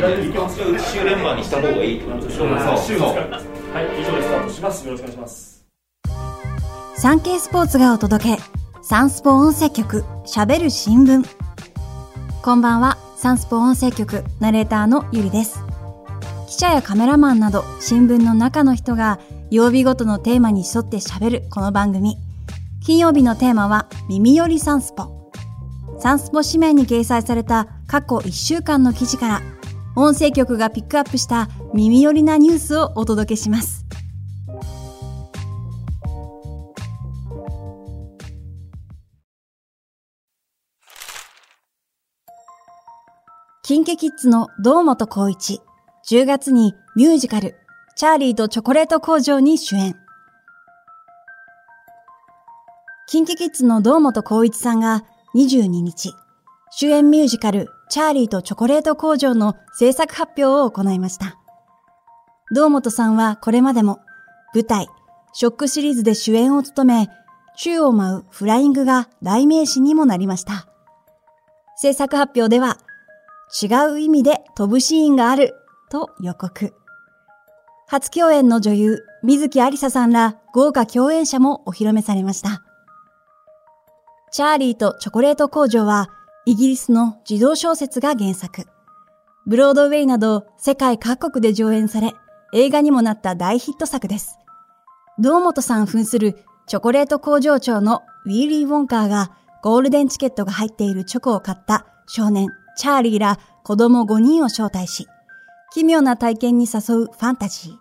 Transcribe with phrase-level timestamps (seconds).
[0.00, 5.66] いか週連番にした方がいいってことでしょう週のはい以上でスタートしますよろしくお願いします
[6.96, 8.42] サンケイスポーツがお届け
[8.82, 11.26] サンスポ音声局喋る新聞
[12.42, 15.60] こんばんはサンスポ音声局ナレーターのゆりです
[16.48, 19.20] 記者やカメラマンなど新聞の中の人が
[19.50, 22.16] 曜日ごとのテーマに沿って喋るこの番組
[22.84, 25.30] 金曜日のテーマは耳寄りサンスポ
[25.98, 29.42] サンスポ紙面に掲載された過去1週間の記事から
[30.02, 33.84] 音声局がピックアップした耳寄りなニュースをお届けします
[43.62, 45.60] キンケキッズの堂本光一、
[46.10, 47.54] 10月にミュージカル、
[47.94, 49.94] チャーリーとチョコレート工場に主演。
[53.06, 55.04] キンケキッズの堂本光一さんが
[55.36, 56.12] 22日、
[56.72, 61.36] 主演ミュージカル、チャーリーとチョコレート工場の制作発表を行いました。
[62.54, 63.98] 堂本さんはこれまでも
[64.54, 64.88] 舞台、
[65.32, 67.08] ショックシリーズで主演を務め、
[67.56, 70.68] 宙を舞うフライングが代名詞にもなりました。
[71.76, 72.78] 制作発表では、
[73.60, 75.54] 違う意味で飛ぶシーンがある
[75.90, 76.72] と予告。
[77.88, 82.62] 初共演の女優、水木有沙さんら豪華共演者もお披露目されました。
[84.30, 86.08] チャーリーとチョコレート工場は
[86.46, 88.66] イギリスの児童小説が原作。
[89.46, 92.14] ブロードウェイなど世界各国で上演され、
[92.54, 94.38] 映画にもなった大ヒット作です。
[95.18, 99.32] 堂本さん扮するチョコレート工場長のウィーリー・ウォンカーが
[99.62, 105.06] ゴールデンチケットが入っているチョコを買った少年チャーリーら子供5人を招待し、
[105.74, 107.72] 奇妙な体験に誘うファンタジー。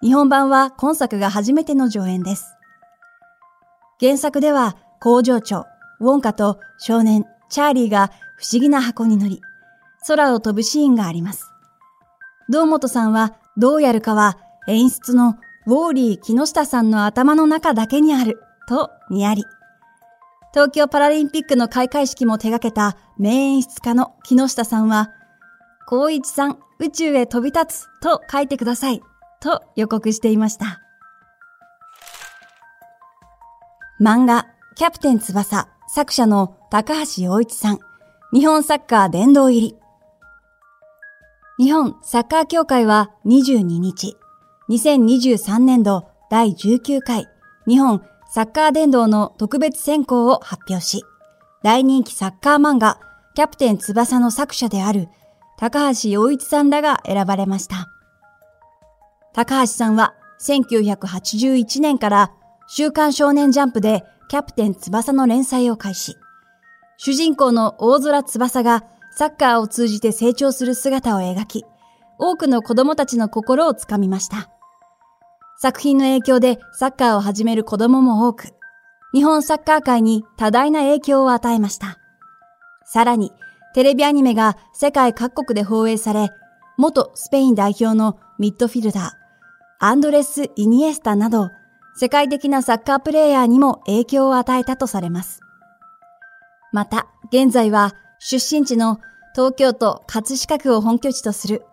[0.00, 2.56] 日本版は今作が初めての上演です。
[3.98, 5.66] 原作では工場長、
[5.98, 9.40] ウォンカと少年、チャーリーが不思議な箱に乗り、
[10.08, 11.52] 空を飛ぶシーンがあります。
[12.48, 19.44] 堂本さんはどうやるかは演出のウォーリー木下さんの頭の中だけにある、とにやり。
[20.52, 25.12] 東京パラリンピックの開会式も手掛けた名演出家の木下さんは、
[25.88, 29.00] 光一さん宇宙へ飛び立つと書いてください
[29.40, 30.80] と予告していました。
[34.00, 37.78] 漫画キャプテン翼作者の高橋洋一さん、
[38.32, 39.76] 日本サッカー殿堂入り。
[41.58, 44.16] 日本サッカー協会は22日、
[44.68, 47.28] 2023年度第19回
[47.68, 51.04] 日本サッカー殿堂の特別選考を発表し、
[51.62, 52.98] 大人気サッカー漫画、
[53.36, 55.08] キャプテン翼の作者である
[55.56, 57.86] 高橋洋一さんらが選ばれました。
[59.34, 62.32] 高橋さんは1981年から
[62.66, 64.04] 週刊少年ジャンプで
[64.34, 66.16] キャプテン翼の連載を開始。
[66.96, 71.64] 主人公の大空翼がサッカーを通じて成長する姿を描き、
[72.18, 74.50] 多くの子供たちの心をつかみました。
[75.56, 78.48] 作品の影響でサッカーを始める子供も多く、
[79.14, 81.98] 日本サッカー界に多大な影響を与えました。
[82.86, 83.30] さらに、
[83.72, 86.30] テレビアニメが世界各国で放映され、
[86.76, 89.10] 元スペイン代表のミッドフィルダー、
[89.78, 91.50] アンドレス・イニエスタなど、
[91.96, 95.40] 世界的なサッカープレーヤーにも影響を与えたとされます。
[96.72, 99.00] また、現在は出身地の
[99.34, 101.64] 東京都葛飾区を本拠地とする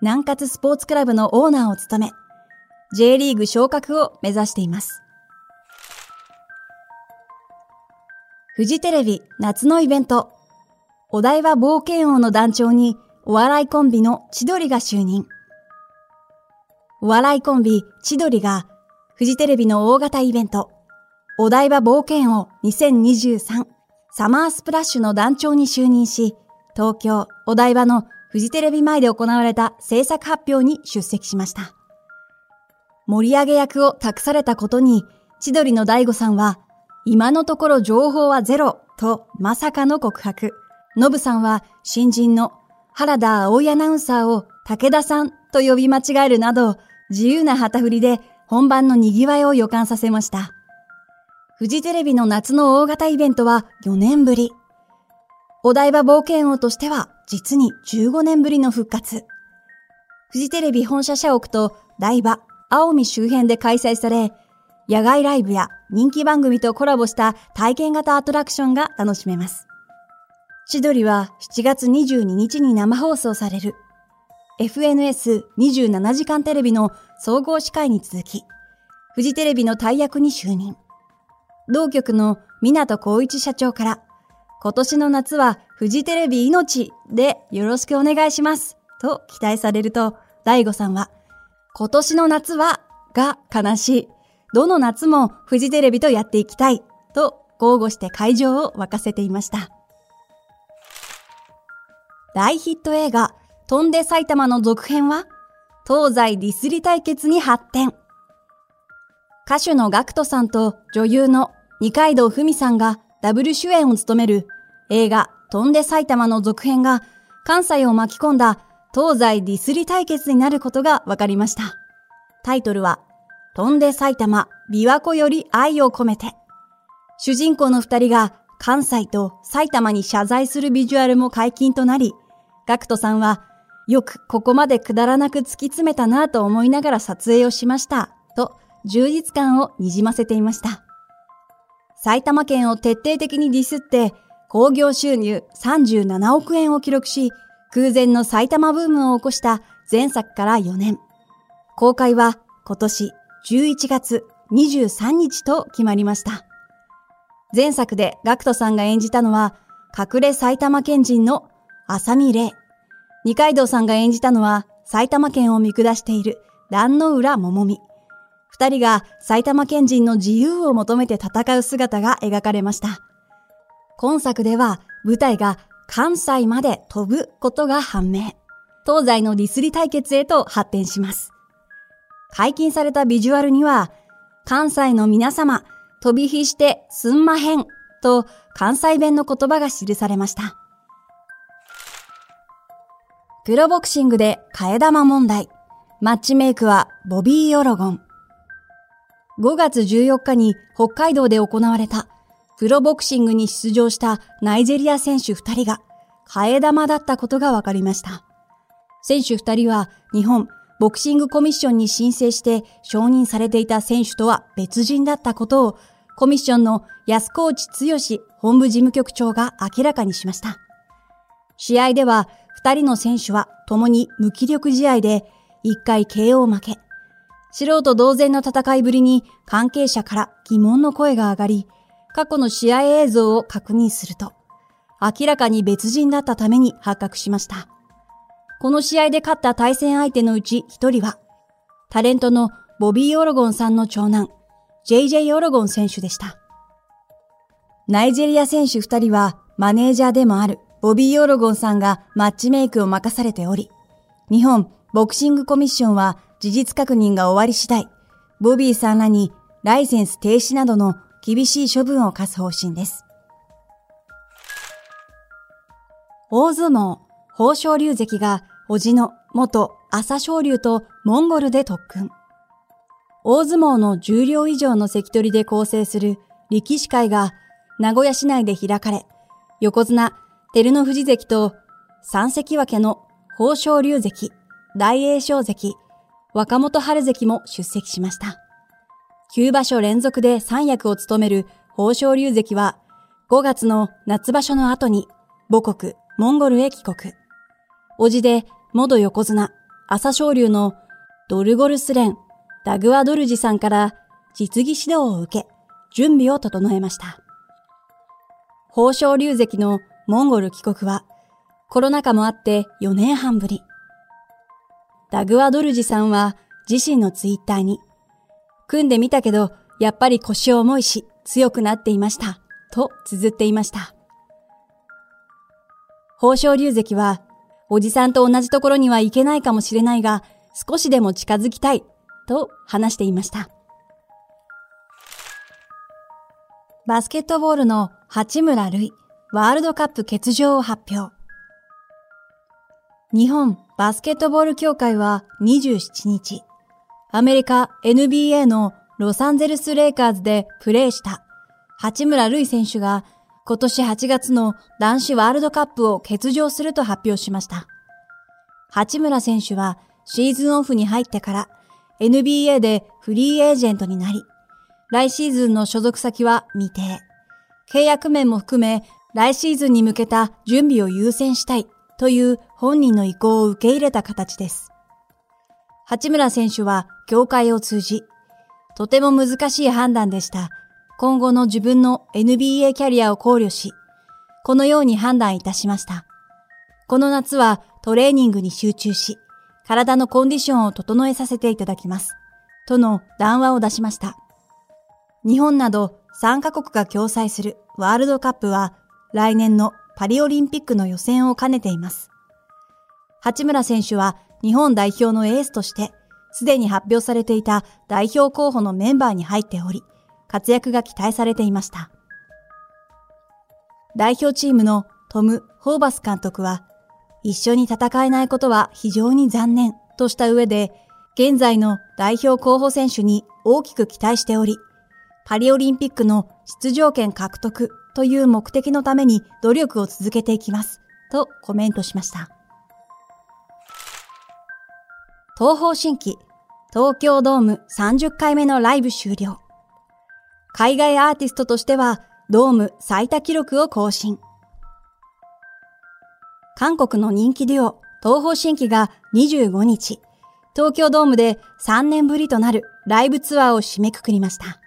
[0.00, 2.12] 南葛スポーツクラブのオーナーを務め、
[2.96, 5.02] J リーグ昇格を目指しています。
[8.54, 10.30] フジテレビ夏のイベント、
[11.08, 15.26] お台場冒険王の団長にお笑いコンビの千鳥が就任。
[17.00, 18.66] お笑いコンビ千鳥が
[19.14, 20.70] フジテレビの大型イベント、
[21.38, 23.66] お台場冒険王2023
[24.10, 26.34] サマースプラッシュの団長に就任し、
[26.74, 31.74] 東京、お台場のフジテレビ前で行われた制作発表に出席しました。
[33.06, 35.04] 盛り上げ役を託されたことに、
[35.40, 36.58] 千鳥の大悟さんは、
[37.04, 40.54] 今のところ情報はゼロとまさかの告白。
[40.96, 42.52] ノブさんは新人の
[42.94, 46.76] 原田葵アナウンサーを武田さんと呼び間違えるなど、
[47.10, 50.52] 自由な旗振りで本番の賑わいを予感させました。
[51.56, 54.52] フジテレビの夏の大型イベントは4年ぶり。
[55.62, 59.24] お台場冒険王としては実に15年ぶりの復活。
[60.30, 64.32] フジテレビ本社社屋と台場、青海周辺で開催され、
[64.88, 69.68] 野外ライブや人気番組とコラボした体験型アトラクションが楽しめます。
[70.66, 73.74] 千鳥は7月22日に生放送される
[74.62, 78.44] FNS27 時間テレビの総合司会に続き、
[79.14, 80.76] フジテレビの大役に就任。
[81.68, 84.02] 同局の港光一社長から、
[84.62, 91.10] 今年の夏はフジテレビ命でよろしくお願いしますと期待されると、大悟さんは、
[91.74, 92.80] 今年の夏は
[93.14, 94.08] が悲しい。
[94.54, 96.82] どの夏もフジテレビとやっていきたい
[97.14, 99.70] と豪語して会場を沸かせていました。
[102.34, 103.34] 大ヒット映画、
[103.68, 105.26] 飛んで埼玉の続編は、
[105.86, 107.92] 東西ディスり対決に発展。
[109.46, 111.50] 歌手のガクトさんと女優の
[111.80, 114.46] 二階堂ふみさんがダブル主演を務める
[114.88, 117.02] 映画飛んで埼玉の続編が
[117.44, 118.60] 関西を巻き込んだ
[118.94, 121.74] 東西ディスり対決になることが分かりました。
[122.44, 123.00] タイトルは
[123.54, 126.34] 飛んで埼玉琵琶湖より愛を込めて。
[127.18, 132.12] 主人公の二人が関西と埼玉に謝罪するビジュアルも解禁となり、
[132.66, 133.44] ガクトさんは、
[133.88, 140.84] よくここまでくだらなく突き詰めたなと思いながら撮影をしました、と充実感をにじませていました。
[141.96, 144.12] 埼玉県を徹底的にディスって、
[144.48, 147.30] 興行収入37億円を記録し、
[147.72, 150.98] 空前の埼玉ブームを起こした前作から4年。
[151.76, 153.12] 公開は今年
[153.48, 156.44] 11月23日と決まりました。
[157.54, 159.54] 前作でガクトさんが演じたのは、
[159.96, 161.48] 隠れ埼玉県人の
[161.86, 162.52] 浅見玲。
[163.24, 167.78] 二階堂さんが演じたのは埼玉県を見下している壇の浦桃美。
[168.48, 173.00] 二人が埼玉県人の自由を求めて戦う姿が描かれました。
[173.96, 178.32] 今作では舞台が関西まで飛ぶことが判明。
[178.84, 181.30] 東西のディスり対決へと発展します。
[182.30, 183.92] 解禁されたビジュアルには、
[184.44, 185.64] 関西の皆様、
[186.00, 187.66] 飛び火してすんまへん
[188.02, 190.56] と関西弁の言葉が記されました。
[193.44, 195.48] プロボクシングで替え玉問題。
[196.00, 198.00] マッチメイクはボビー・オロゴン。
[199.40, 202.06] 5月14日に北海道で行われた
[202.56, 205.80] プロボクシングに出場したナイジェリア選手2人が
[206.28, 208.22] 替え玉だったことが分かりました。
[209.02, 210.46] 選手2人は日本
[210.78, 215.78] ボクシングコミッションに申請して承認されていた選手とは別人だったことを
[216.16, 217.98] コミッションの安河内剛
[218.38, 220.58] 本部事務局長が明らかにしました。
[221.56, 222.28] 試合では
[222.64, 225.24] 二人の選手は共に無気力試合で
[225.64, 226.78] 一回 KO 負け。
[227.50, 231.66] 素人同然の戦いぶりに関係者から疑問の声が上がり、
[232.14, 234.32] 過去の試合映像を確認すると、
[235.00, 237.66] 明らかに別人だったために発覚しました。
[238.60, 241.18] この試合で勝った対戦相手のうち一人は、
[241.90, 244.28] タレントのボビー・オロゴンさんの長男、
[244.86, 246.38] JJ オロゴン選手でした。
[247.88, 253.70] ナイジェリア選手二人はマネージャーでもあるボビー・オロゴンさんがマッチメイクを任されており、
[254.30, 257.88] 日本ボクシングコミッションは事実確認が終わり次第、
[258.40, 259.32] ボビーさんらに
[259.62, 263.04] ライセンス停止などの厳しい処分を課す方針です。
[266.32, 266.98] 大相撲、
[267.30, 272.10] 宝昇龍関が、叔父の元朝青龍とモンゴルで特訓。
[273.22, 276.18] 大相撲の重量以上の関取で構成する
[276.50, 277.34] 力士会が
[277.78, 279.06] 名古屋市内で開かれ、
[279.60, 280.12] 横綱
[280.54, 281.54] 照ノ富士関と
[282.02, 283.06] 三関脇の
[283.38, 284.30] 宝昇龍関、
[284.76, 285.74] 大栄翔関、
[286.34, 288.38] 若元春関も出席しました。
[289.34, 292.76] 9場所連続で三役を務める宝昇龍関は
[293.30, 295.08] 5月の夏場所の後に
[295.50, 297.14] 母国モンゴルへ帰国。
[297.98, 298.44] おじで
[298.74, 299.50] 元横綱
[299.88, 300.74] 朝青龍の
[301.30, 302.18] ドルゴルスレン
[302.66, 303.94] ダグアドルジさんから
[304.34, 305.48] 実技指導を受け
[305.94, 307.22] 準備を整えました。
[308.68, 311.04] 宝昇龍関のモンゴル帰国は
[311.72, 313.62] コロナ禍もあって4年半ぶり。
[315.10, 316.36] ダグアドルジさんは
[316.68, 317.78] 自身のツイッターに、
[318.66, 322.40] 組んでみたけど、やっぱり腰重いし強くなっていました。
[322.72, 323.94] と綴っていました。
[326.20, 327.22] 宝生龍関は、
[327.70, 330.22] おじさんと同じところには行けないかもしれないが、
[330.68, 331.84] 少しでも近づきたい、
[332.28, 333.48] と話していました。
[336.86, 338.92] バスケットボールの八村塁、
[339.34, 341.10] ワールドカップ欠場を発表。
[343.14, 346.42] 日本バスケットボール協会は27日、
[347.10, 351.24] アメリカ NBA のロサンゼルスレイカーズでプレーした
[351.78, 353.06] 八村塁選手が
[353.46, 357.66] 今年8月の男子ワールドカップを欠場すると発表しました。
[358.68, 361.48] 八村選手はシーズンオフに入ってから
[362.00, 364.22] NBA でフリーエージェントになり、
[364.90, 367.00] 来シーズンの所属先は未定。
[367.72, 368.84] 契約面も含め
[369.14, 371.66] 来シーズンに向けた準備を優先したい
[371.98, 374.70] という本人の意向を受け入れた形です。
[375.86, 378.02] 八村選手は協会を通じ、
[378.76, 380.48] とても難しい判断でした。
[380.98, 383.72] 今後の自分の NBA キャリアを考慮し、
[384.44, 386.06] このように判断いたしました。
[386.88, 389.18] この夏はトレーニングに集中し、
[389.66, 392.14] 体のコンディションを整えさせていただきます。
[392.66, 394.16] との談話を出しました。
[395.24, 398.74] 日本など3カ国が共催するワールドカップは
[399.12, 402.10] 来年のパリオリンピックの予選を兼ねています。
[403.20, 405.92] 八村選手は日本代表のエースとして
[406.32, 409.84] すでに発表されていた代表候補のメンバーに入っており、
[410.26, 411.90] 活躍が期待されていました。
[413.96, 416.64] 代表チームのトム・ホーバス監督は、
[417.22, 420.72] 一緒に戦えないことは非常に残念とした上で、
[421.14, 424.56] 現在の代表候補選手に大きく期待しており、
[425.26, 426.28] パリオリンピックの
[426.62, 430.80] 出場権獲得という目的のために努力を続けていきます、
[431.10, 432.28] とコメントしました。
[435.36, 436.18] 東方新規
[436.72, 439.40] 東京ドーム30回目のライブ終了。
[440.54, 444.18] 海外アーティストとしてはドーム最多記録を更新。
[446.56, 450.00] 韓国の人気デュオ、東方神起が25日、
[450.54, 454.60] 東京ドームで3年ぶりとなるライブツアーを締めくくりました。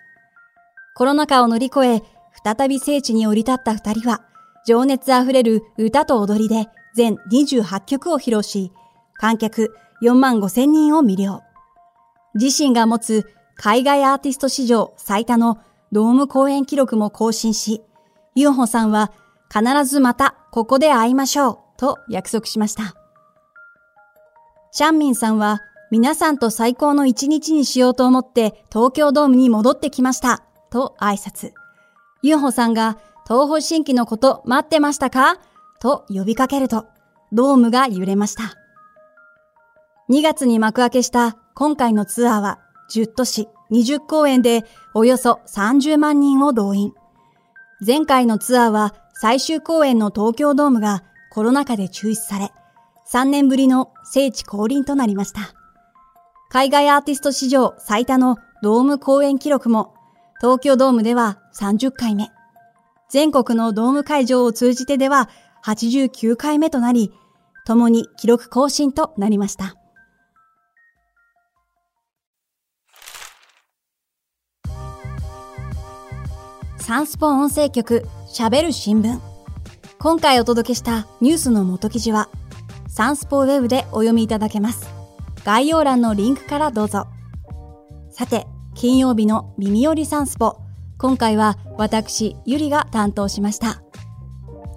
[0.96, 2.04] コロナ禍を乗り越え、
[2.46, 4.22] 再び聖地に降り立った二人は、
[4.68, 8.72] 情熱あふれる歌と踊りで全28曲を披露し、
[9.16, 11.42] 観客4万5千人を魅了。
[12.36, 13.26] 自身が持つ
[13.56, 15.58] 海外アーティスト史上最多の
[15.92, 17.82] ドーム公演記録も更新し、
[18.36, 19.12] ユンホさんは
[19.52, 22.94] 必ずまたここで会いましょうと約束しました。
[24.72, 31.65] シャンミンさんは皆さんと最高の一日にしようと思って東京ドームに戻ってきましたと挨拶。
[32.28, 35.40] ユンホさんが東方神起のこと待ってましたか？
[35.80, 36.88] と呼びかけると
[37.32, 38.56] ドームが揺れました。
[40.10, 44.64] 2月に幕開けした今回のツアーは10都市20公演で
[44.96, 46.94] およそ30万人を動員。
[47.86, 52.52] 前回のツアーは最終公演の東京ドームがコロナ禍で中止され、
[53.08, 55.54] 3年ぶりの聖地降臨となりました。
[56.50, 59.94] 海外アーティスト史上最多のドーム公演記録も
[60.42, 62.32] 東京ドームでは30回目。
[63.10, 65.30] 全国のドーム会場を通じてでは
[65.64, 67.12] 89回目となり、
[67.66, 69.76] 共に記録更新となりました。
[76.78, 79.20] サンスポ音声局喋る新聞。
[79.98, 82.30] 今回お届けしたニュースの元記事は、
[82.88, 84.88] サンスポウェブでお読みいただけます。
[85.44, 87.08] 概要欄のリンクからどうぞ。
[88.12, 88.46] さて、
[88.76, 90.65] 金曜日の耳寄りサンスポ。
[90.98, 93.82] 今回は私、ゆりが担当しました。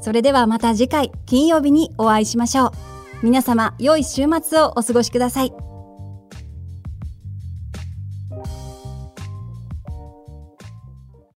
[0.01, 2.73] それではまた次回金曜日にお会いしましょう。
[3.23, 5.68] 皆様、良い週末をお過ごしください。